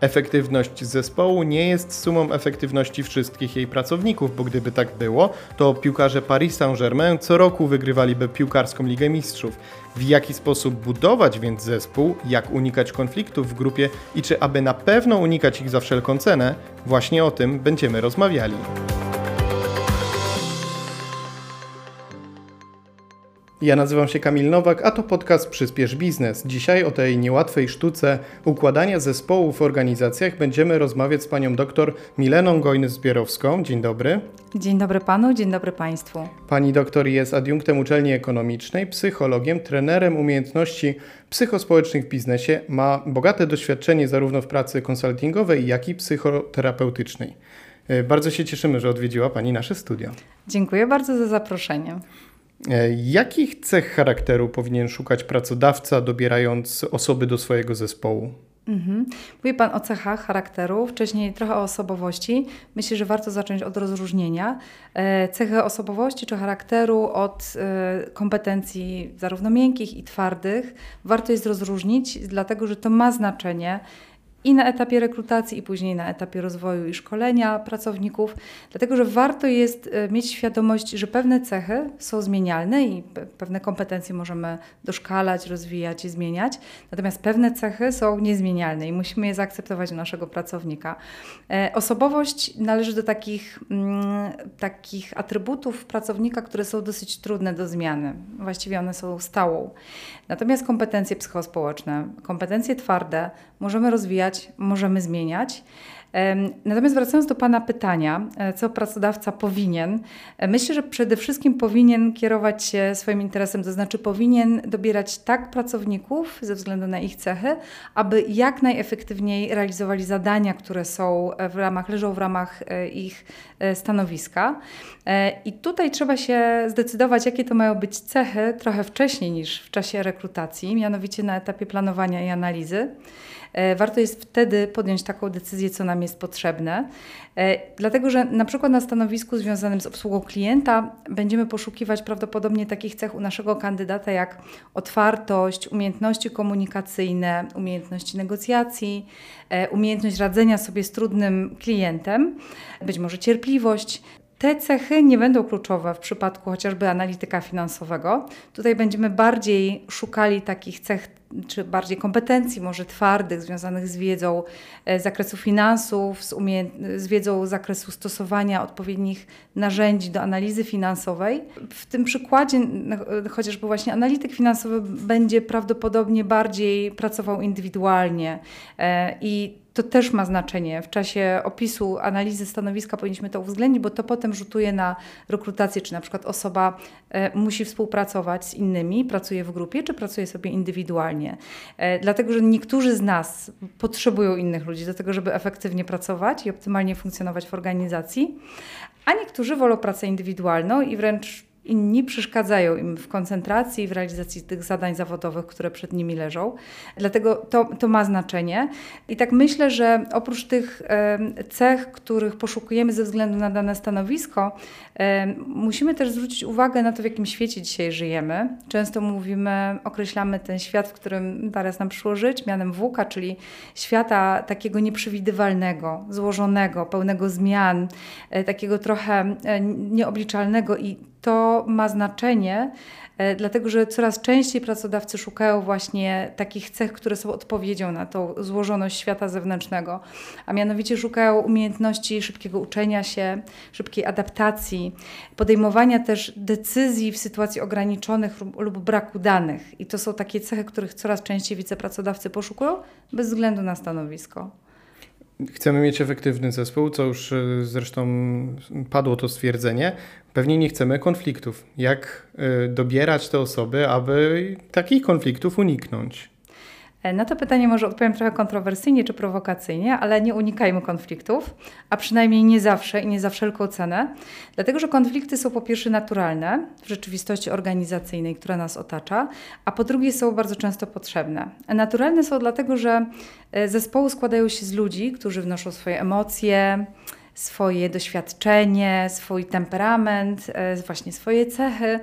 Efektywność 0.00 0.84
zespołu 0.84 1.42
nie 1.42 1.68
jest 1.68 2.00
sumą 2.00 2.32
efektywności 2.32 3.02
wszystkich 3.02 3.56
jej 3.56 3.66
pracowników, 3.66 4.36
bo 4.36 4.44
gdyby 4.44 4.72
tak 4.72 4.96
było, 4.96 5.30
to 5.56 5.74
piłkarze 5.74 6.22
Paris 6.22 6.56
Saint-Germain 6.56 7.18
co 7.18 7.38
roku 7.38 7.66
wygrywaliby 7.66 8.28
piłkarską 8.28 8.84
Ligę 8.84 9.08
Mistrzów. 9.08 9.56
W 9.96 10.02
jaki 10.02 10.34
sposób 10.34 10.74
budować 10.74 11.38
więc 11.38 11.62
zespół, 11.62 12.16
jak 12.28 12.50
unikać 12.50 12.92
konfliktów 12.92 13.48
w 13.48 13.54
grupie 13.54 13.88
i 14.14 14.22
czy 14.22 14.40
aby 14.40 14.62
na 14.62 14.74
pewno 14.74 15.16
unikać 15.16 15.60
ich 15.60 15.70
za 15.70 15.80
wszelką 15.80 16.18
cenę, 16.18 16.54
właśnie 16.86 17.24
o 17.24 17.30
tym 17.30 17.60
będziemy 17.60 18.00
rozmawiali. 18.00 18.54
Ja 23.62 23.76
nazywam 23.76 24.08
się 24.08 24.20
Kamil 24.20 24.50
Nowak, 24.50 24.82
a 24.82 24.90
to 24.90 25.02
podcast 25.02 25.48
Przyspiesz 25.48 25.96
Biznes. 25.96 26.46
Dzisiaj 26.46 26.84
o 26.84 26.90
tej 26.90 27.18
niełatwej 27.18 27.68
sztuce 27.68 28.18
układania 28.44 29.00
zespołów 29.00 29.58
w 29.58 29.62
organizacjach 29.62 30.38
będziemy 30.38 30.78
rozmawiać 30.78 31.22
z 31.22 31.28
panią 31.28 31.56
doktor 31.56 31.94
Mileną 32.18 32.60
Gojny-Zbierowską. 32.60 33.62
Dzień 33.62 33.80
dobry. 33.80 34.20
Dzień 34.54 34.78
dobry 34.78 35.00
panu, 35.00 35.34
dzień 35.34 35.50
dobry 35.50 35.72
państwu. 35.72 36.28
Pani 36.48 36.72
doktor 36.72 37.06
jest 37.06 37.34
adiunktem 37.34 37.78
uczelni 37.78 38.12
ekonomicznej, 38.12 38.86
psychologiem, 38.86 39.60
trenerem 39.60 40.16
umiejętności 40.16 40.94
psychospołecznych 41.30 42.04
w 42.04 42.08
biznesie, 42.08 42.60
ma 42.68 43.02
bogate 43.06 43.46
doświadczenie 43.46 44.08
zarówno 44.08 44.42
w 44.42 44.46
pracy 44.46 44.82
konsultingowej, 44.82 45.66
jak 45.66 45.88
i 45.88 45.94
psychoterapeutycznej. 45.94 47.34
E, 47.88 48.02
bardzo 48.02 48.30
się 48.30 48.44
cieszymy, 48.44 48.80
że 48.80 48.88
odwiedziła 48.88 49.30
Pani 49.30 49.52
nasze 49.52 49.74
studio. 49.74 50.10
Dziękuję 50.48 50.86
bardzo 50.86 51.18
za 51.18 51.26
zaproszenie. 51.26 52.00
E, 52.70 52.90
jakich 52.90 53.60
cech 53.60 53.94
charakteru 53.94 54.48
powinien 54.48 54.88
szukać 54.88 55.24
pracodawca, 55.24 56.00
dobierając 56.00 56.84
osoby 56.84 57.26
do 57.26 57.38
swojego 57.38 57.74
zespołu? 57.74 58.32
Mhm. 58.68 59.06
Mówi 59.44 59.54
Pan 59.54 59.74
o 59.74 59.80
cechach 59.80 60.26
charakteru, 60.26 60.86
wcześniej 60.86 61.32
trochę 61.32 61.54
o 61.54 61.62
osobowości. 61.62 62.46
Myślę, 62.76 62.96
że 62.96 63.04
warto 63.04 63.30
zacząć 63.30 63.62
od 63.62 63.76
rozróżnienia. 63.76 64.58
E, 64.94 65.28
cechy 65.28 65.64
osobowości 65.64 66.26
czy 66.26 66.36
charakteru 66.36 67.10
od 67.12 67.54
e, 67.56 68.10
kompetencji 68.10 69.14
zarówno 69.18 69.50
miękkich 69.50 69.96
i 69.96 70.02
twardych. 70.02 70.74
Warto 71.04 71.32
jest 71.32 71.46
rozróżnić, 71.46 72.18
dlatego 72.18 72.66
że 72.66 72.76
to 72.76 72.90
ma 72.90 73.12
znaczenie 73.12 73.80
i 74.44 74.54
na 74.54 74.68
etapie 74.68 75.00
rekrutacji, 75.00 75.58
i 75.58 75.62
później 75.62 75.94
na 75.94 76.08
etapie 76.08 76.40
rozwoju 76.40 76.86
i 76.86 76.94
szkolenia 76.94 77.58
pracowników, 77.58 78.34
dlatego 78.70 78.96
że 78.96 79.04
warto 79.04 79.46
jest 79.46 79.90
e, 79.92 80.08
mieć 80.08 80.32
świadomość, 80.32 80.90
że 80.90 81.06
pewne 81.06 81.40
cechy 81.40 81.90
są 81.98 82.22
zmienialne 82.22 82.82
i 82.84 83.02
pewne 83.38 83.60
kompetencje 83.60 84.14
możemy 84.14 84.58
doszkalać, 84.84 85.46
rozwijać 85.46 86.04
i 86.04 86.08
zmieniać, 86.08 86.58
natomiast 86.90 87.22
pewne 87.22 87.52
cechy 87.52 87.92
są 87.92 88.18
niezmienialne 88.18 88.88
i 88.88 88.92
musimy 88.92 89.26
je 89.26 89.34
zaakceptować 89.34 89.92
u 89.92 89.94
naszego 89.94 90.26
pracownika. 90.26 90.96
E, 91.50 91.70
osobowość 91.74 92.56
należy 92.56 92.94
do 92.94 93.02
takich, 93.02 93.58
mm, 93.70 94.32
takich 94.58 95.18
atrybutów 95.18 95.84
pracownika, 95.84 96.42
które 96.42 96.64
są 96.64 96.82
dosyć 96.82 97.18
trudne 97.18 97.52
do 97.52 97.68
zmiany. 97.68 98.14
Właściwie 98.38 98.78
one 98.78 98.94
są 98.94 99.18
stałą. 99.18 99.70
Natomiast 100.28 100.66
kompetencje 100.66 101.16
psychospołeczne, 101.16 102.08
kompetencje 102.22 102.76
twarde 102.76 103.30
możemy 103.60 103.90
rozwijać, 103.90 104.37
możemy 104.58 105.00
zmieniać. 105.00 105.64
Natomiast 106.64 106.94
wracając 106.94 107.26
do 107.26 107.34
Pana 107.34 107.60
pytania, 107.60 108.28
e, 108.36 108.52
co 108.52 108.70
pracodawca 108.70 109.32
powinien, 109.32 110.00
e, 110.38 110.48
myślę, 110.48 110.74
że 110.74 110.82
przede 110.82 111.16
wszystkim 111.16 111.54
powinien 111.54 112.12
kierować 112.12 112.64
się 112.64 112.94
swoim 112.94 113.20
interesem, 113.20 113.64
to 113.64 113.72
znaczy 113.72 113.98
powinien 113.98 114.60
dobierać 114.64 115.18
tak 115.18 115.50
pracowników 115.50 116.38
ze 116.42 116.54
względu 116.54 116.86
na 116.86 117.00
ich 117.00 117.16
cechy, 117.16 117.56
aby 117.94 118.24
jak 118.28 118.62
najefektywniej 118.62 119.54
realizowali 119.54 120.04
zadania, 120.04 120.54
które 120.54 120.84
są 120.84 121.30
w 121.50 121.56
ramach, 121.56 121.88
leżą 121.88 122.12
w 122.12 122.18
ramach 122.18 122.62
e, 122.66 122.88
ich 122.88 123.24
stanowiska. 123.74 124.60
I 125.44 125.52
tutaj 125.52 125.90
trzeba 125.90 126.16
się 126.16 126.64
zdecydować, 126.66 127.26
jakie 127.26 127.44
to 127.44 127.54
mają 127.54 127.74
być 127.74 127.98
cechy 127.98 128.54
trochę 128.58 128.84
wcześniej 128.84 129.30
niż 129.30 129.62
w 129.62 129.70
czasie 129.70 130.02
rekrutacji, 130.02 130.76
mianowicie 130.76 131.22
na 131.22 131.36
etapie 131.36 131.66
planowania 131.66 132.26
i 132.26 132.28
analizy. 132.28 132.88
E, 133.52 133.76
warto 133.76 134.00
jest 134.00 134.22
wtedy 134.22 134.66
podjąć 134.66 135.02
taką 135.02 135.30
decyzję, 135.30 135.70
co 135.70 135.84
nam 135.84 136.02
jest 136.02 136.20
potrzebne. 136.20 136.88
E, 137.36 137.58
dlatego, 137.76 138.10
że 138.10 138.24
na 138.24 138.44
przykład 138.44 138.72
na 138.72 138.80
stanowisku 138.80 139.38
związanym 139.38 139.80
z 139.80 139.86
obsługą 139.86 140.20
klienta 140.20 140.90
będziemy 141.10 141.46
poszukiwać 141.46 142.02
prawdopodobnie 142.02 142.66
takich 142.66 142.94
cech 142.94 143.14
u 143.14 143.20
naszego 143.20 143.56
kandydata 143.56 144.12
jak 144.12 144.38
otwartość, 144.74 145.68
umiejętności 145.68 146.30
komunikacyjne, 146.30 147.46
umiejętności 147.54 148.16
negocjacji, 148.16 149.06
e, 149.50 149.68
umiejętność 149.68 150.16
radzenia 150.16 150.58
sobie 150.58 150.84
z 150.84 150.92
trudnym 150.92 151.56
klientem, 151.60 152.38
być 152.82 152.98
może 152.98 153.18
cierpliwość. 153.18 154.02
Te 154.38 154.56
cechy 154.56 155.02
nie 155.02 155.18
będą 155.18 155.44
kluczowe 155.44 155.94
w 155.94 155.98
przypadku 155.98 156.50
chociażby 156.50 156.88
analityka 156.88 157.40
finansowego. 157.40 158.26
Tutaj 158.52 158.76
będziemy 158.76 159.10
bardziej 159.10 159.84
szukali 159.90 160.42
takich 160.42 160.80
cech 160.80 161.17
czy 161.48 161.64
bardziej 161.64 161.96
kompetencji, 161.96 162.62
może 162.62 162.84
twardych, 162.84 163.42
związanych 163.42 163.88
z 163.88 163.96
wiedzą 163.96 164.42
e, 164.84 165.00
z 165.00 165.02
zakresu 165.02 165.36
finansów, 165.36 166.24
z, 166.24 166.34
z 166.96 167.06
wiedzą 167.06 167.46
z 167.46 167.50
zakresu 167.50 167.90
stosowania 167.90 168.62
odpowiednich 168.62 169.26
narzędzi 169.56 170.10
do 170.10 170.20
analizy 170.20 170.64
finansowej. 170.64 171.42
W 171.70 171.86
tym 171.86 172.04
przykładzie 172.04 172.58
no, 172.58 172.96
chociażby 173.30 173.66
właśnie 173.66 173.92
analityk 173.92 174.32
finansowy 174.32 174.80
będzie 174.80 175.40
prawdopodobnie 175.40 176.24
bardziej 176.24 176.90
pracował 176.90 177.42
indywidualnie 177.42 178.38
e, 178.78 179.18
i 179.20 179.58
to 179.78 179.82
też 179.82 180.12
ma 180.12 180.24
znaczenie. 180.24 180.82
W 180.82 180.90
czasie 180.90 181.40
opisu 181.44 181.98
analizy 181.98 182.46
stanowiska 182.46 182.96
powinniśmy 182.96 183.30
to 183.30 183.40
uwzględnić, 183.40 183.82
bo 183.82 183.90
to 183.90 184.04
potem 184.04 184.34
rzutuje 184.34 184.72
na 184.72 184.96
rekrutację, 185.28 185.82
czy 185.82 185.92
na 185.92 186.00
przykład 186.00 186.26
osoba 186.26 186.78
e, 187.10 187.38
musi 187.38 187.64
współpracować 187.64 188.44
z 188.44 188.54
innymi, 188.54 189.04
pracuje 189.04 189.44
w 189.44 189.52
grupie, 189.52 189.82
czy 189.82 189.94
pracuje 189.94 190.26
sobie 190.26 190.50
indywidualnie. 190.50 191.36
E, 191.76 191.98
dlatego, 191.98 192.32
że 192.32 192.42
niektórzy 192.42 192.96
z 192.96 193.00
nas 193.00 193.50
potrzebują 193.78 194.36
innych 194.36 194.66
ludzi 194.66 194.86
do 194.86 194.94
tego, 194.94 195.12
żeby 195.12 195.34
efektywnie 195.34 195.84
pracować 195.84 196.46
i 196.46 196.50
optymalnie 196.50 196.94
funkcjonować 196.94 197.46
w 197.46 197.54
organizacji, 197.54 198.38
a 199.04 199.12
niektórzy 199.12 199.56
wolą 199.56 199.76
pracę 199.76 200.06
indywidualną 200.06 200.80
i 200.80 200.96
wręcz 200.96 201.47
inni 201.68 202.04
przeszkadzają 202.04 202.76
im 202.76 202.96
w 202.96 203.08
koncentracji 203.08 203.84
i 203.84 203.88
w 203.88 203.92
realizacji 203.92 204.42
tych 204.42 204.64
zadań 204.64 204.94
zawodowych, 204.94 205.46
które 205.46 205.70
przed 205.70 205.92
nimi 205.92 206.14
leżą. 206.14 206.56
Dlatego 206.96 207.34
to, 207.36 207.64
to 207.78 207.88
ma 207.88 208.04
znaczenie. 208.04 208.68
I 209.08 209.16
tak 209.16 209.32
myślę, 209.32 209.70
że 209.70 210.04
oprócz 210.12 210.44
tych 210.44 210.82
cech, 211.50 211.92
których 211.92 212.36
poszukujemy 212.36 212.92
ze 212.92 213.04
względu 213.04 213.36
na 213.36 213.50
dane 213.50 213.74
stanowisko, 213.74 214.56
musimy 215.46 215.94
też 215.94 216.10
zwrócić 216.10 216.44
uwagę 216.44 216.82
na 216.82 216.92
to, 216.92 217.02
w 217.02 217.04
jakim 217.04 217.26
świecie 217.26 217.62
dzisiaj 217.62 217.92
żyjemy. 217.92 218.48
Często 218.68 219.00
mówimy, 219.00 219.78
określamy 219.84 220.40
ten 220.40 220.58
świat, 220.58 220.88
w 220.88 220.92
którym 220.92 221.50
teraz 221.52 221.78
nam 221.78 221.88
przyszło 221.88 222.16
żyć, 222.16 222.46
mianem 222.46 222.72
WUKA, 222.72 223.04
czyli 223.04 223.36
świata 223.74 224.42
takiego 224.42 224.80
nieprzewidywalnego, 224.80 226.04
złożonego, 226.10 226.86
pełnego 226.86 227.30
zmian, 227.30 227.88
e, 228.30 228.44
takiego 228.44 228.78
trochę 228.78 229.36
e, 229.44 229.60
nieobliczalnego 229.60 230.76
i 230.76 230.96
to 231.28 231.64
ma 231.66 231.88
znaczenie, 231.88 232.70
e, 233.18 233.36
dlatego 233.36 233.68
że 233.68 233.86
coraz 233.86 234.20
częściej 234.20 234.60
pracodawcy 234.60 235.18
szukają 235.18 235.60
właśnie 235.60 236.32
takich 236.36 236.70
cech, 236.70 236.92
które 236.92 237.16
są 237.16 237.32
odpowiedzią 237.32 237.92
na 237.92 238.06
tą 238.06 238.34
złożoność 238.38 239.00
świata 239.00 239.28
zewnętrznego, 239.28 240.00
a 240.46 240.52
mianowicie 240.52 240.96
szukają 240.96 241.38
umiejętności 241.38 242.22
szybkiego 242.22 242.58
uczenia 242.58 243.02
się, 243.02 243.42
szybkiej 243.72 244.04
adaptacji, 244.04 244.94
podejmowania 245.36 245.98
też 245.98 246.32
decyzji 246.36 247.12
w 247.12 247.18
sytuacji 247.18 247.60
ograniczonych 247.60 248.40
lub 248.58 248.78
braku 248.78 249.18
danych. 249.18 249.80
I 249.80 249.86
to 249.86 249.98
są 249.98 250.14
takie 250.14 250.40
cechy, 250.40 250.64
których 250.64 250.94
coraz 250.94 251.22
częściej 251.22 251.58
wicepracodawcy 251.58 252.30
poszukują 252.30 252.76
bez 253.12 253.28
względu 253.28 253.62
na 253.62 253.74
stanowisko. 253.74 254.50
Chcemy 255.46 255.80
mieć 255.80 256.00
efektywny 256.00 256.52
zespół, 256.52 256.90
co 256.90 257.04
już 257.04 257.32
e, 257.32 257.64
zresztą 257.64 258.06
padło 258.90 259.16
to 259.16 259.28
stwierdzenie. 259.28 259.92
Pewnie 260.32 260.58
nie 260.58 260.68
chcemy 260.68 260.98
konfliktów. 260.98 261.64
Jak 261.76 262.26
e, 262.38 262.68
dobierać 262.68 263.28
te 263.28 263.38
osoby, 263.38 263.88
aby 263.88 264.56
takich 264.72 265.02
konfliktów 265.02 265.58
uniknąć? 265.58 266.30
E, 267.02 267.12
na 267.12 267.24
to 267.24 267.36
pytanie 267.36 267.68
może 267.68 267.86
odpowiem 267.86 268.12
trochę 268.12 268.32
kontrowersyjnie 268.32 269.04
czy 269.04 269.14
prowokacyjnie, 269.14 269.98
ale 269.98 270.20
nie 270.20 270.34
unikajmy 270.34 270.80
konfliktów, 270.80 271.54
a 271.90 271.96
przynajmniej 271.96 272.44
nie 272.44 272.60
zawsze 272.60 273.00
i 273.00 273.06
nie 273.06 273.20
za 273.20 273.30
wszelką 273.30 273.66
cenę, 273.66 274.14
dlatego 274.54 274.78
że 274.78 274.88
konflikty 274.88 275.36
są 275.36 275.50
po 275.50 275.60
pierwsze 275.60 275.90
naturalne 275.90 276.66
w 276.82 276.88
rzeczywistości 276.88 277.50
organizacyjnej, 277.50 278.36
która 278.36 278.56
nas 278.56 278.76
otacza, 278.76 279.28
a 279.64 279.72
po 279.72 279.84
drugie 279.84 280.12
są 280.12 280.32
bardzo 280.32 280.56
często 280.56 280.86
potrzebne. 280.86 281.48
Naturalne 281.68 282.24
są 282.24 282.38
dlatego, 282.38 282.76
że 282.76 283.06
e, 283.52 283.68
zespoły 283.68 284.10
składają 284.10 284.48
się 284.48 284.66
z 284.66 284.72
ludzi, 284.72 285.12
którzy 285.12 285.42
wnoszą 285.42 285.70
swoje 285.70 286.00
emocje, 286.00 286.86
swoje 287.34 287.90
doświadczenie, 287.90 289.06
swój 289.10 289.44
temperament, 289.44 290.46
e, 290.54 290.76
właśnie 290.76 291.12
swoje 291.12 291.46
cechy. 291.46 292.00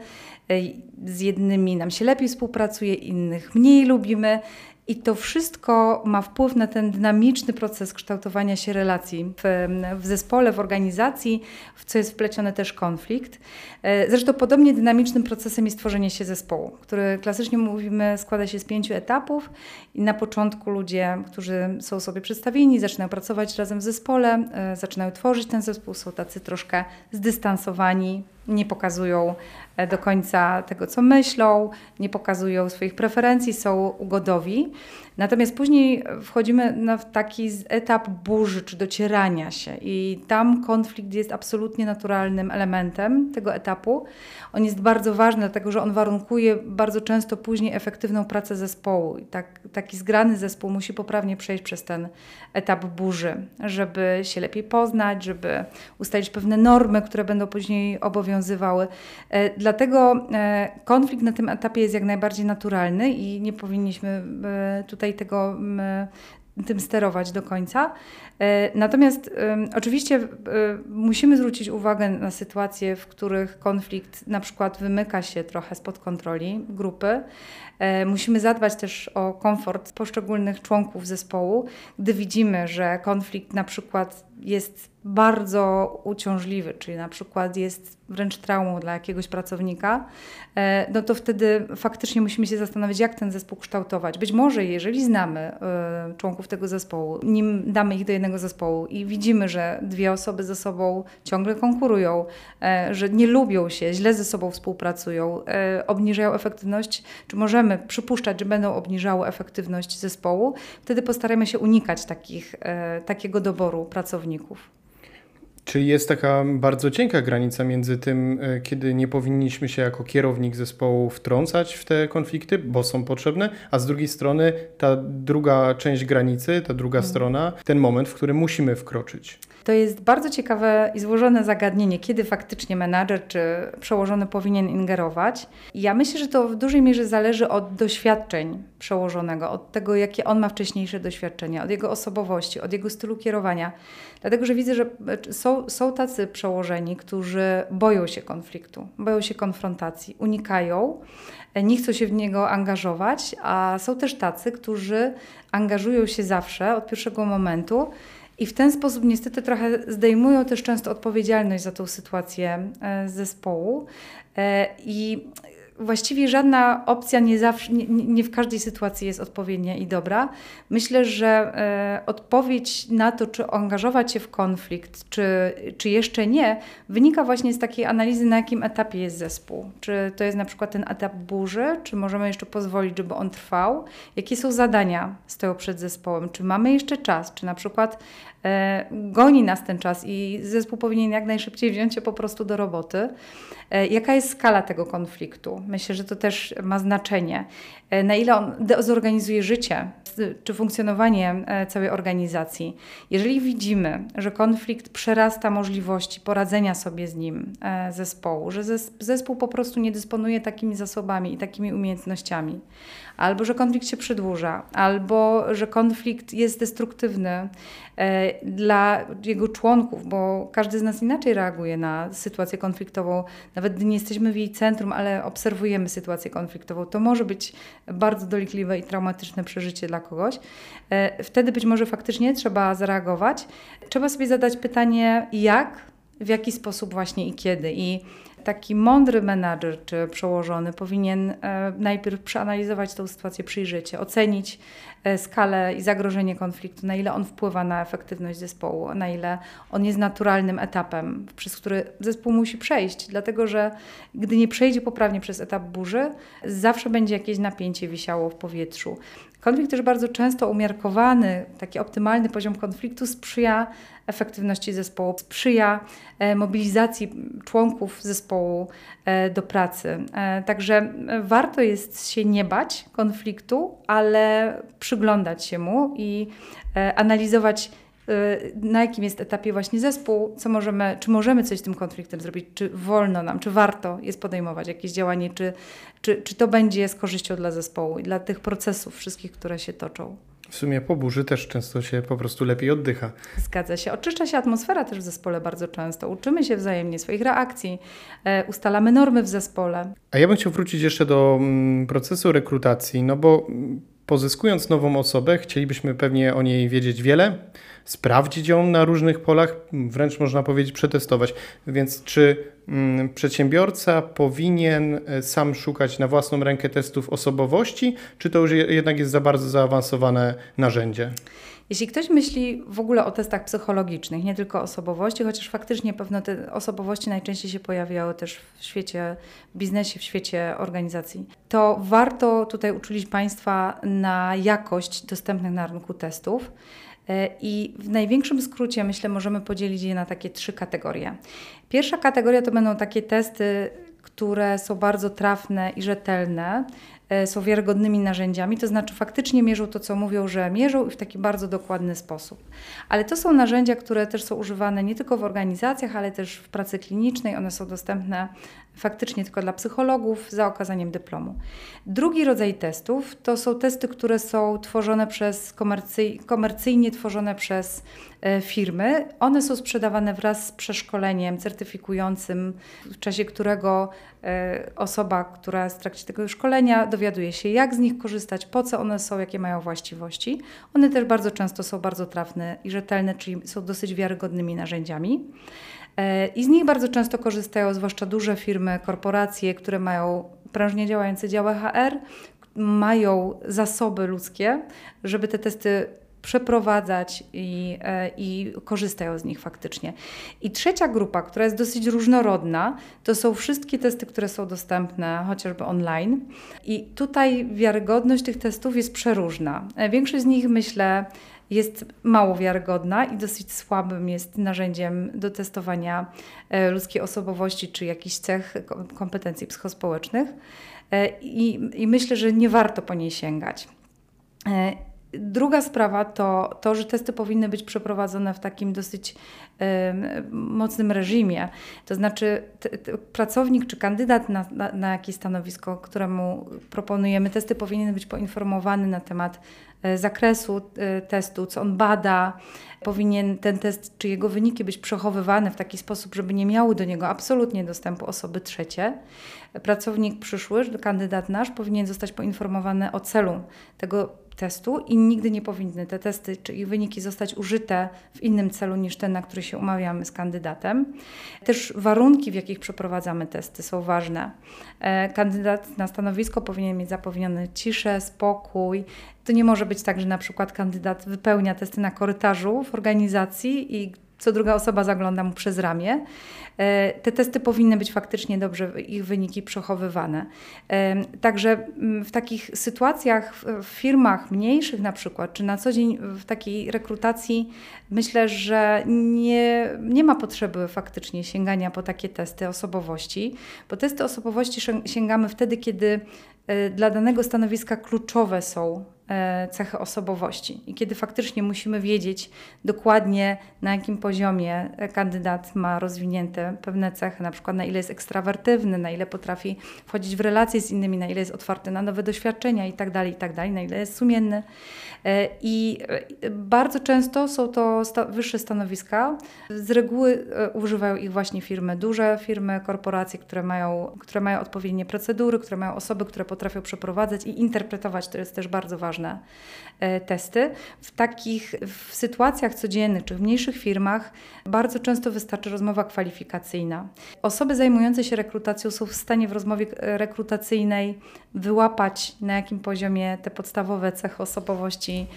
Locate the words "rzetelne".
345.81-346.66, 382.71-383.16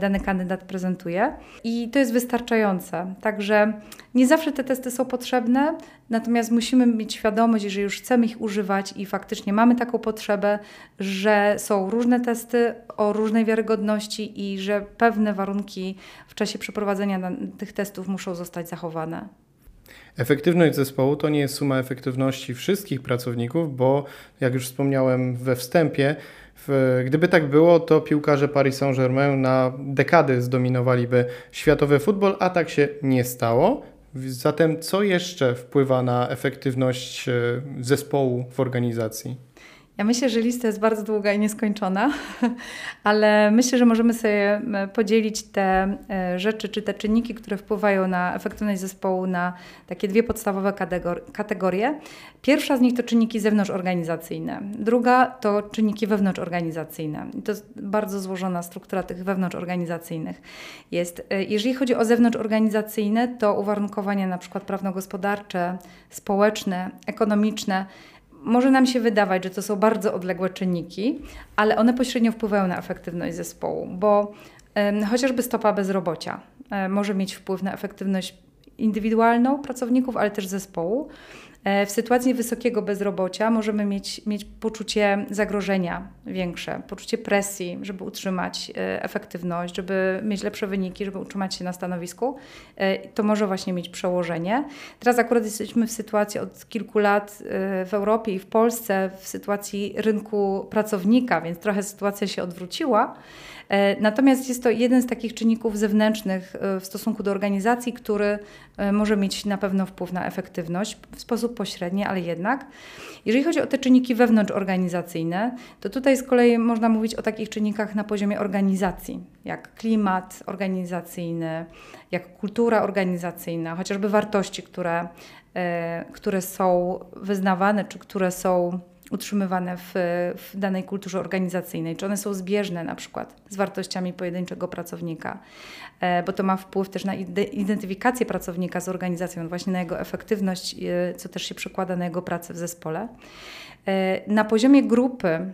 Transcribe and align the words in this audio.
dany 0.00 0.20
kandydat 0.20 0.64
prezentuje. 0.64 1.32
I 1.64 1.88
to 1.90 1.98
jest 1.98 2.12
wystarczające. 2.12 3.14
Także 3.20 3.72
nie 4.14 4.26
zawsze 4.26 4.52
te 4.52 4.64
testy 4.64 4.90
są 4.90 5.04
potrzebne, 5.04 5.78
natomiast 6.10 6.50
musimy 6.50 6.86
mieć 6.86 7.14
świadomość, 7.14 7.64
że 7.64 7.80
już 7.80 7.98
chcemy 7.98 8.26
ich 8.26 8.40
używać 8.40 8.94
i 8.96 9.06
faktycznie 9.06 9.52
mamy 9.52 9.76
taką 9.76 9.98
potrzebę, 9.98 10.58
że 10.98 11.54
są 11.58 11.90
różne 11.90 12.20
testy 12.20 12.74
o 12.96 13.12
różnej 13.12 13.44
wiarygodności 13.44 14.52
i 14.52 14.58
że 14.58 14.86
pewne 14.96 15.34
warunki 15.34 15.96
w 16.28 16.34
czasie 16.34 16.58
przeprowadzenia 16.58 17.32
tych 17.58 17.72
testów 17.72 18.08
muszą 18.08 18.34
zostać 18.34 18.68
zachowane. 18.68 19.28
Efektywność 20.16 20.74
zespołu 20.74 21.16
to 21.16 21.28
nie 21.28 21.40
jest 21.40 21.54
suma 21.54 21.78
efektywności 21.78 22.54
wszystkich 22.54 23.02
pracowników, 23.02 23.76
bo 23.76 24.04
jak 24.40 24.54
już 24.54 24.64
wspomniałem 24.64 25.36
we 25.36 25.56
wstępie, 25.56 26.16
gdyby 27.04 27.28
tak 27.28 27.48
było, 27.48 27.80
to 27.80 28.00
piłkarze 28.00 28.48
Paris 28.48 28.76
Saint-Germain 28.76 29.40
na 29.40 29.72
dekady 29.78 30.42
zdominowaliby 30.42 31.24
światowy 31.52 31.98
futbol, 31.98 32.36
a 32.40 32.50
tak 32.50 32.70
się 32.70 32.88
nie 33.02 33.24
stało. 33.24 33.82
Zatem 34.14 34.80
co 34.82 35.02
jeszcze 35.02 35.54
wpływa 35.54 36.02
na 36.02 36.28
efektywność 36.28 37.28
e, 37.28 37.32
zespołu 37.80 38.44
w 38.50 38.60
organizacji? 38.60 39.36
Ja 39.98 40.04
myślę, 40.04 40.28
że 40.28 40.40
lista 40.40 40.66
jest 40.66 40.80
bardzo 40.80 41.02
długa 41.02 41.32
i 41.32 41.38
nieskończona, 41.38 42.12
ale 43.04 43.50
myślę, 43.50 43.78
że 43.78 43.86
możemy 43.86 44.14
sobie 44.14 44.60
podzielić 44.92 45.42
te 45.42 45.96
e, 46.10 46.38
rzeczy 46.38 46.68
czy 46.68 46.82
te 46.82 46.94
czynniki, 46.94 47.34
które 47.34 47.56
wpływają 47.56 48.08
na 48.08 48.34
efektywność 48.34 48.80
zespołu 48.80 49.26
na 49.26 49.52
takie 49.86 50.08
dwie 50.08 50.22
podstawowe 50.22 50.72
kategorie. 51.32 52.00
Pierwsza 52.42 52.76
z 52.76 52.80
nich 52.80 52.94
to 52.94 53.02
czynniki 53.02 53.40
zewnątrzorganizacyjne, 53.40 54.60
druga 54.62 55.26
to 55.26 55.62
czynniki 55.62 56.06
wewnątrzorganizacyjne. 56.06 57.26
I 57.38 57.42
to 57.42 57.52
jest 57.52 57.72
bardzo 57.76 58.20
złożona 58.20 58.62
struktura 58.62 59.02
tych 59.02 59.24
wewnątrzorganizacyjnych 59.24 60.42
jest. 60.90 61.26
E, 61.30 61.44
jeżeli 61.44 61.74
chodzi 61.74 61.94
o 61.94 62.04
zewnątrzorganizacyjne, 62.04 63.28
to 63.28 63.54
uwarunkowania 63.54 64.26
na 64.26 64.38
przykład 64.38 64.64
prawno-gospodarcze, 64.64 65.78
społeczne, 66.10 66.90
ekonomiczne, 67.06 67.86
może 68.44 68.70
nam 68.70 68.86
się 68.86 69.00
wydawać, 69.00 69.44
że 69.44 69.50
to 69.50 69.62
są 69.62 69.76
bardzo 69.76 70.14
odległe 70.14 70.50
czynniki, 70.50 71.18
ale 71.56 71.76
one 71.76 71.94
pośrednio 71.94 72.32
wpływają 72.32 72.66
na 72.66 72.78
efektywność 72.78 73.36
zespołu, 73.36 73.86
bo 73.86 74.32
y, 75.02 75.06
chociażby 75.06 75.42
stopa 75.42 75.72
bezrobocia 75.72 76.40
y, 76.86 76.88
może 76.88 77.14
mieć 77.14 77.34
wpływ 77.34 77.62
na 77.62 77.72
efektywność 77.72 78.34
indywidualną 78.78 79.58
pracowników, 79.58 80.16
ale 80.16 80.30
też 80.30 80.46
zespołu. 80.46 81.08
E, 81.64 81.86
w 81.86 81.90
sytuacji 81.90 82.34
wysokiego 82.34 82.82
bezrobocia 82.82 83.50
możemy 83.50 83.84
mieć, 83.84 84.26
mieć 84.26 84.44
poczucie 84.44 85.26
zagrożenia 85.30 86.08
większe, 86.26 86.82
poczucie 86.88 87.18
presji, 87.18 87.78
żeby 87.82 88.04
utrzymać 88.04 88.72
e, 88.76 89.02
efektywność, 89.02 89.76
żeby 89.76 90.20
mieć 90.24 90.42
lepsze 90.42 90.66
wyniki, 90.66 91.04
żeby 91.04 91.18
utrzymać 91.18 91.54
się 91.54 91.64
na 91.64 91.72
stanowisku. 91.72 92.36
E, 92.76 93.08
to 93.08 93.22
może 93.22 93.46
właśnie 93.46 93.72
mieć 93.72 93.88
przełożenie. 93.88 94.64
Teraz 95.00 95.18
akurat 95.18 95.44
jesteśmy 95.44 95.86
w 95.86 95.92
sytuacji 95.92 96.40
od 96.40 96.68
kilku 96.68 96.98
lat 96.98 97.42
w 97.86 97.94
Europie 97.94 98.32
i 98.32 98.38
w 98.38 98.46
Polsce, 98.46 99.10
w 99.20 99.28
sytuacji 99.28 99.94
rynku 99.96 100.66
pracownika, 100.70 101.40
więc 101.40 101.58
trochę 101.58 101.82
sytuacja 101.82 102.26
się 102.26 102.42
odwróciła. 102.42 103.14
E, 103.72 104.00
natomiast 104.00 104.48
jest 104.48 104.62
to 104.62 104.70
jeden 104.70 105.02
z 105.02 105.06
takich 105.06 105.34
czynników 105.34 105.78
zewnętrznych 105.78 106.56
e, 106.56 106.80
w 106.80 106.86
stosunku 106.86 107.22
do 107.22 107.30
organizacji, 107.30 107.92
który 107.92 108.38
e, 108.76 108.92
może 108.92 109.16
mieć 109.16 109.44
na 109.44 109.58
pewno 109.58 109.86
wpływ 109.86 110.12
na 110.12 110.26
efektywność 110.26 110.98
w 111.16 111.20
sposób 111.20 111.56
pośredni, 111.56 112.04
ale 112.04 112.20
jednak. 112.20 112.66
Jeżeli 113.24 113.44
chodzi 113.44 113.60
o 113.60 113.66
te 113.66 113.78
czynniki 113.78 114.14
wewnątrzorganizacyjne, 114.14 115.56
to 115.80 115.90
tutaj 115.90 116.16
z 116.16 116.22
kolei 116.22 116.58
można 116.58 116.88
mówić 116.88 117.14
o 117.14 117.22
takich 117.22 117.48
czynnikach 117.48 117.94
na 117.94 118.04
poziomie 118.04 118.40
organizacji, 118.40 119.20
jak 119.44 119.74
klimat 119.74 120.42
organizacyjny, 120.46 121.66
jak 122.10 122.36
kultura 122.36 122.82
organizacyjna, 122.82 123.76
chociażby 123.76 124.08
wartości, 124.08 124.62
które, 124.62 125.08
które 126.12 126.42
są 126.42 126.98
wyznawane, 127.16 127.84
czy 127.84 127.98
które 127.98 128.30
są 128.30 128.80
utrzymywane 129.12 129.76
w, 129.76 129.92
w 130.36 130.56
danej 130.56 130.84
kulturze 130.84 131.20
organizacyjnej, 131.20 131.96
czy 131.96 132.06
one 132.06 132.16
są 132.16 132.34
zbieżne 132.34 132.84
na 132.84 132.94
przykład 132.94 133.36
z 133.48 133.56
wartościami 133.56 134.12
pojedynczego 134.12 134.68
pracownika, 134.68 135.38
e, 136.00 136.22
bo 136.22 136.32
to 136.32 136.42
ma 136.42 136.56
wpływ 136.56 136.88
też 136.88 137.04
na 137.04 137.14
identyfikację 137.52 138.26
pracownika 138.26 138.80
z 138.80 138.88
organizacją, 138.88 139.48
właśnie 139.48 139.72
na 139.72 139.80
jego 139.80 140.00
efektywność, 140.00 140.76
e, 140.82 141.14
co 141.14 141.28
też 141.28 141.42
się 141.42 141.54
przekłada 141.54 141.96
na 141.96 142.04
jego 142.04 142.22
pracę 142.22 142.54
w 142.54 142.56
zespole. 142.56 143.08
E, 143.86 144.20
na 144.32 144.44
poziomie 144.44 144.82
grupy, 144.82 145.52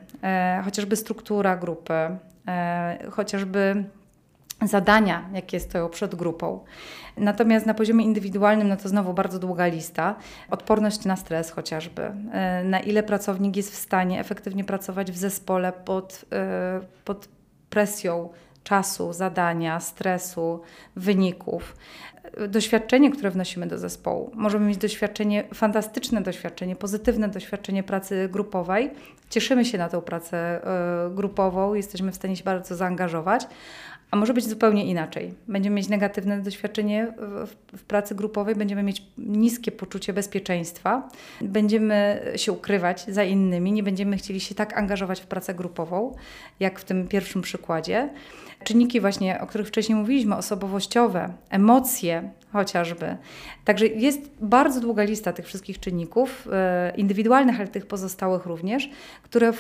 chociażby 0.64 0.96
struktura 0.96 1.56
grupy, 1.56 1.94
chociażby 3.10 3.84
zadania, 4.62 5.28
jakie 5.34 5.60
stoją 5.60 5.88
przed 5.88 6.14
grupą. 6.14 6.64
Natomiast 7.16 7.66
na 7.66 7.74
poziomie 7.74 8.04
indywidualnym, 8.04 8.68
no 8.68 8.76
to 8.76 8.88
znowu 8.88 9.14
bardzo 9.14 9.38
długa 9.38 9.66
lista. 9.66 10.16
Odporność 10.50 11.04
na 11.04 11.16
stres 11.16 11.50
chociażby. 11.50 12.02
E, 12.32 12.64
na 12.64 12.80
ile 12.80 13.02
pracownik 13.02 13.56
jest 13.56 13.72
w 13.72 13.76
stanie 13.76 14.20
efektywnie 14.20 14.64
pracować 14.64 15.12
w 15.12 15.16
zespole 15.16 15.72
pod, 15.72 16.24
e, 16.32 16.80
pod 17.04 17.28
presją 17.70 18.28
czasu, 18.64 19.12
zadania, 19.12 19.80
stresu, 19.80 20.60
wyników. 20.96 21.76
Doświadczenie, 22.48 23.10
które 23.10 23.30
wnosimy 23.30 23.66
do 23.66 23.78
zespołu. 23.78 24.30
Możemy 24.34 24.66
mieć 24.66 24.76
doświadczenie, 24.76 25.44
fantastyczne 25.54 26.20
doświadczenie, 26.20 26.76
pozytywne 26.76 27.28
doświadczenie 27.28 27.82
pracy 27.82 28.28
grupowej. 28.32 28.90
Cieszymy 29.30 29.64
się 29.64 29.78
na 29.78 29.88
tą 29.88 30.00
pracę 30.00 30.36
e, 30.36 31.10
grupową, 31.14 31.74
jesteśmy 31.74 32.12
w 32.12 32.14
stanie 32.14 32.36
się 32.36 32.44
bardzo 32.44 32.76
zaangażować, 32.76 33.46
a 34.10 34.16
może 34.16 34.34
być 34.34 34.48
zupełnie 34.48 34.86
inaczej. 34.86 35.34
Będziemy 35.48 35.76
mieć 35.76 35.88
negatywne 35.88 36.42
doświadczenie 36.42 37.12
w, 37.18 37.48
w, 37.76 37.82
pracy 37.82 38.14
grupowej, 38.14 38.54
będziemy 38.54 38.82
mieć 38.82 39.02
niskie 39.18 39.72
poczucie 39.72 40.12
bezpieczeństwa, 40.12 41.08
będziemy 41.40 42.22
się 42.36 42.52
ukrywać 42.52 43.04
za 43.08 43.24
innymi, 43.24 43.72
nie 43.72 43.82
będziemy 43.82 44.16
chcieli 44.16 44.40
się 44.40 44.54
tak 44.54 44.78
angażować 44.78 45.20
w 45.20 45.26
pracę 45.26 45.54
grupową, 45.54 46.14
jak 46.60 46.80
w 46.80 46.84
tym 46.84 47.08
pierwszym 47.08 47.42
przykładzie. 47.42 48.08
Czynniki 48.64 49.00
właśnie, 49.00 49.40
o 49.40 49.46
których 49.46 49.68
wcześniej 49.68 49.98
mówiliśmy, 49.98 50.36
osobowościowe, 50.36 51.32
emocje 51.50 52.30
chociażby. 52.52 53.16
Także 53.64 53.86
jest 53.86 54.30
bardzo 54.40 54.80
długa 54.80 55.02
lista 55.02 55.32
tych 55.32 55.46
wszystkich 55.46 55.80
czynników, 55.80 56.48
e, 56.52 56.92
indywidualnych, 56.96 57.60
ale 57.60 57.68
tych 57.68 57.86
pozostałych 57.86 58.46
również, 58.46 58.90
które 59.22 59.52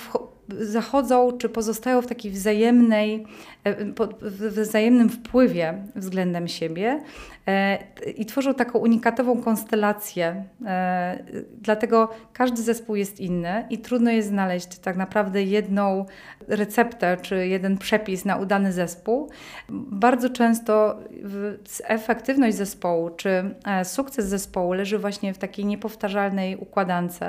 zachodzą 0.48 1.38
czy 1.38 1.48
pozostają 1.48 2.02
w 2.02 2.06
takiej 2.06 2.30
wzajemnej, 2.30 3.26
e, 3.64 3.74
w 4.20 4.60
wzajemnym 4.60 5.08
wpływie 5.08 5.74
względem 5.96 6.48
siebie 6.48 7.00
e, 7.46 7.78
i 8.16 8.26
tworzą 8.26 8.54
taką 8.54 8.78
unikatową 8.78 9.42
konstelację. 9.42 10.44
Dlatego 11.52 12.10
każdy 12.32 12.62
zespół 12.62 12.96
jest 12.96 13.20
inny 13.20 13.66
i 13.70 13.78
trudno 13.78 14.10
jest 14.10 14.28
znaleźć 14.28 14.78
tak 14.78 14.96
naprawdę 14.96 15.42
jedną 15.42 16.06
receptę 16.48 17.16
czy 17.22 17.46
jeden 17.48 17.78
przepis 17.78 18.24
na 18.24 18.36
udany 18.36 18.72
zespół. 18.72 19.30
Bardzo 19.90 20.30
często 20.30 20.98
efektywność 21.84 22.56
zespołu 22.56 22.77
czy 23.16 23.54
e, 23.64 23.84
sukces 23.84 24.26
zespołu 24.26 24.72
leży 24.72 24.98
właśnie 24.98 25.34
w 25.34 25.38
takiej 25.38 25.64
niepowtarzalnej 25.64 26.56
układance, 26.56 27.22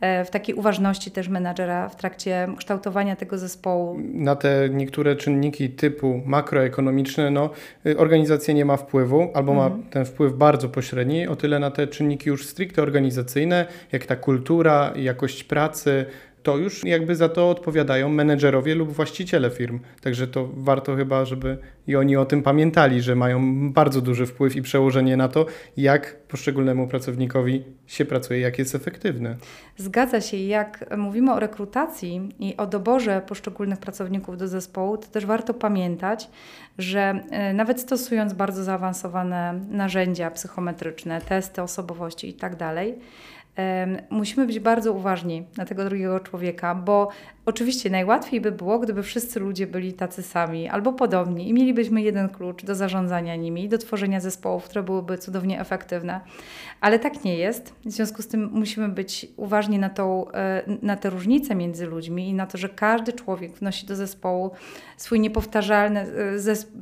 e, 0.00 0.24
w 0.24 0.30
takiej 0.30 0.54
uważności 0.54 1.10
też 1.10 1.28
menadżera 1.28 1.88
w 1.88 1.96
trakcie 1.96 2.48
kształtowania 2.58 3.16
tego 3.16 3.38
zespołu. 3.38 3.96
Na 4.12 4.36
te 4.36 4.68
niektóre 4.70 5.16
czynniki 5.16 5.70
typu 5.70 6.20
makroekonomiczne, 6.26 7.30
no, 7.30 7.50
y, 7.86 7.98
organizacja 7.98 8.54
nie 8.54 8.64
ma 8.64 8.76
wpływu 8.76 9.30
albo 9.34 9.54
ma 9.54 9.66
mhm. 9.66 9.82
ten 9.82 10.04
wpływ 10.04 10.34
bardzo 10.34 10.68
pośredni, 10.68 11.28
o 11.28 11.36
tyle 11.36 11.58
na 11.58 11.70
te 11.70 11.86
czynniki 11.86 12.28
już 12.28 12.46
stricte 12.46 12.82
organizacyjne, 12.82 13.66
jak 13.92 14.06
ta 14.06 14.16
kultura, 14.16 14.92
jakość 14.96 15.44
pracy, 15.44 16.06
to 16.42 16.56
już 16.56 16.84
jakby 16.84 17.16
za 17.16 17.28
to 17.28 17.50
odpowiadają 17.50 18.08
menedżerowie 18.08 18.74
lub 18.74 18.92
właściciele 18.92 19.50
firm. 19.50 19.80
Także 20.00 20.26
to 20.26 20.48
warto 20.54 20.96
chyba, 20.96 21.24
żeby 21.24 21.58
i 21.88 21.96
oni 21.96 22.16
o 22.16 22.24
tym 22.24 22.42
pamiętali, 22.42 23.02
że 23.02 23.14
mają 23.14 23.72
bardzo 23.72 24.00
duży 24.00 24.26
wpływ 24.26 24.56
i 24.56 24.62
przełożenie 24.62 25.16
na 25.16 25.28
to, 25.28 25.46
jak 25.76 26.16
poszczególnemu 26.16 26.88
pracownikowi 26.88 27.64
się 27.86 28.04
pracuje, 28.04 28.40
jak 28.40 28.58
jest 28.58 28.74
efektywny. 28.74 29.36
Zgadza 29.76 30.20
się. 30.20 30.36
Jak 30.36 30.96
mówimy 30.96 31.32
o 31.32 31.40
rekrutacji 31.40 32.28
i 32.38 32.56
o 32.56 32.66
doborze 32.66 33.22
poszczególnych 33.26 33.78
pracowników 33.78 34.36
do 34.38 34.48
zespołu, 34.48 34.96
to 34.96 35.08
też 35.08 35.26
warto 35.26 35.54
pamiętać, 35.54 36.30
że 36.78 37.20
e, 37.30 37.54
nawet 37.54 37.80
stosując 37.80 38.32
bardzo 38.32 38.64
zaawansowane 38.64 39.60
narzędzia 39.70 40.30
psychometryczne, 40.30 41.20
testy 41.20 41.62
osobowości 41.62 42.26
itd., 42.26 42.56
tak 42.58 42.74
musimy 44.10 44.46
być 44.46 44.60
bardzo 44.60 44.92
uważni 44.92 45.46
na 45.56 45.64
tego 45.64 45.84
drugiego 45.84 46.20
człowieka, 46.20 46.74
bo 46.74 47.08
Oczywiście 47.48 47.90
najłatwiej 47.90 48.40
by 48.40 48.52
było, 48.52 48.78
gdyby 48.78 49.02
wszyscy 49.02 49.40
ludzie 49.40 49.66
byli 49.66 49.92
tacy 49.92 50.22
sami 50.22 50.68
albo 50.68 50.92
podobni 50.92 51.48
i 51.48 51.54
mielibyśmy 51.78 52.02
jeden 52.02 52.28
klucz 52.28 52.64
do 52.64 52.74
zarządzania 52.74 53.36
nimi 53.36 53.68
do 53.68 53.78
tworzenia 53.78 54.20
zespołów, 54.20 54.64
które 54.64 54.82
byłyby 54.82 55.18
cudownie 55.18 55.60
efektywne. 55.60 56.20
Ale 56.80 56.98
tak 56.98 57.24
nie 57.24 57.36
jest. 57.36 57.74
W 57.84 57.90
związku 57.90 58.22
z 58.22 58.28
tym 58.28 58.50
musimy 58.52 58.88
być 58.88 59.26
uważni 59.36 59.78
na, 59.78 59.90
tą, 59.90 60.30
e, 60.30 60.62
na 60.82 60.96
te 60.96 61.10
różnice 61.10 61.54
między 61.54 61.86
ludźmi 61.86 62.28
i 62.28 62.34
na 62.34 62.46
to, 62.46 62.58
że 62.58 62.68
każdy 62.68 63.12
człowiek 63.12 63.52
wnosi 63.52 63.86
do 63.86 63.96
zespołu 63.96 64.50
swój 64.96 65.20
niepowtarzalny 65.20 66.00
e, 66.00 66.38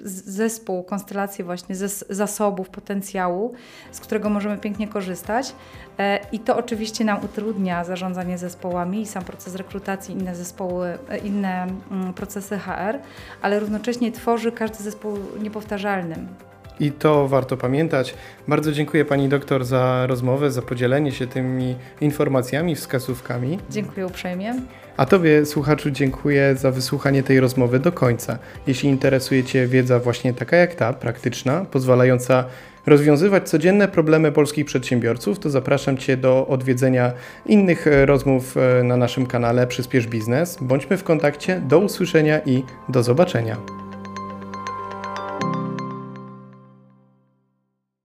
zespół, 0.06 0.82
konstelację 0.82 1.44
właśnie 1.44 1.76
zasobów, 2.10 2.68
potencjału, 2.68 3.54
z 3.92 4.00
którego 4.00 4.30
możemy 4.30 4.58
pięknie 4.58 4.88
korzystać. 4.88 5.54
E, 5.98 6.20
I 6.32 6.38
to 6.38 6.56
oczywiście 6.56 7.04
nam 7.04 7.24
utrudnia 7.24 7.84
zarządzanie 7.84 8.38
zespołami 8.38 9.00
i 9.00 9.06
sam 9.06 9.24
proces 9.24 9.54
rekrutacji, 9.54 10.14
inne 10.14 10.34
zespoły 10.34 10.98
inne 11.24 11.66
mm, 11.90 12.14
procesy 12.14 12.58
HR, 12.58 12.98
ale 13.42 13.60
równocześnie 13.60 14.12
tworzy 14.12 14.52
każdy 14.52 14.82
zespół 14.86 15.18
niepowtarzalnym. 15.42 16.28
I 16.80 16.92
to 16.92 17.28
warto 17.28 17.56
pamiętać. 17.56 18.14
Bardzo 18.48 18.72
dziękuję 18.72 19.04
Pani 19.04 19.28
doktor 19.28 19.64
za 19.64 20.06
rozmowę, 20.06 20.50
za 20.50 20.62
podzielenie 20.62 21.12
się 21.12 21.26
tymi 21.26 21.76
informacjami, 22.00 22.74
wskazówkami. 22.74 23.58
Dziękuję 23.70 24.06
uprzejmie. 24.06 24.54
A 24.96 25.06
Tobie, 25.06 25.46
słuchaczu, 25.46 25.90
dziękuję 25.90 26.56
za 26.56 26.70
wysłuchanie 26.70 27.22
tej 27.22 27.40
rozmowy 27.40 27.78
do 27.78 27.92
końca. 27.92 28.38
Jeśli 28.66 28.88
interesuje 28.88 29.44
Cię 29.44 29.66
wiedza 29.66 29.98
właśnie 29.98 30.34
taka 30.34 30.56
jak 30.56 30.74
ta, 30.74 30.92
praktyczna, 30.92 31.64
pozwalająca 31.70 32.44
rozwiązywać 32.86 33.48
codzienne 33.48 33.88
problemy 33.88 34.32
polskich 34.32 34.66
przedsiębiorców, 34.66 35.38
to 35.38 35.50
zapraszam 35.50 35.96
Cię 35.96 36.16
do 36.16 36.46
odwiedzenia 36.46 37.12
innych 37.46 37.86
e, 37.86 38.06
rozmów 38.06 38.56
e, 38.56 38.82
na 38.82 38.96
naszym 38.96 39.26
kanale 39.26 39.66
Przyspiesz 39.66 40.06
Biznes. 40.06 40.58
Bądźmy 40.60 40.96
w 40.96 41.04
kontakcie. 41.04 41.60
Do 41.60 41.78
usłyszenia 41.78 42.40
i 42.46 42.62
do 42.88 43.02
zobaczenia. 43.02 43.85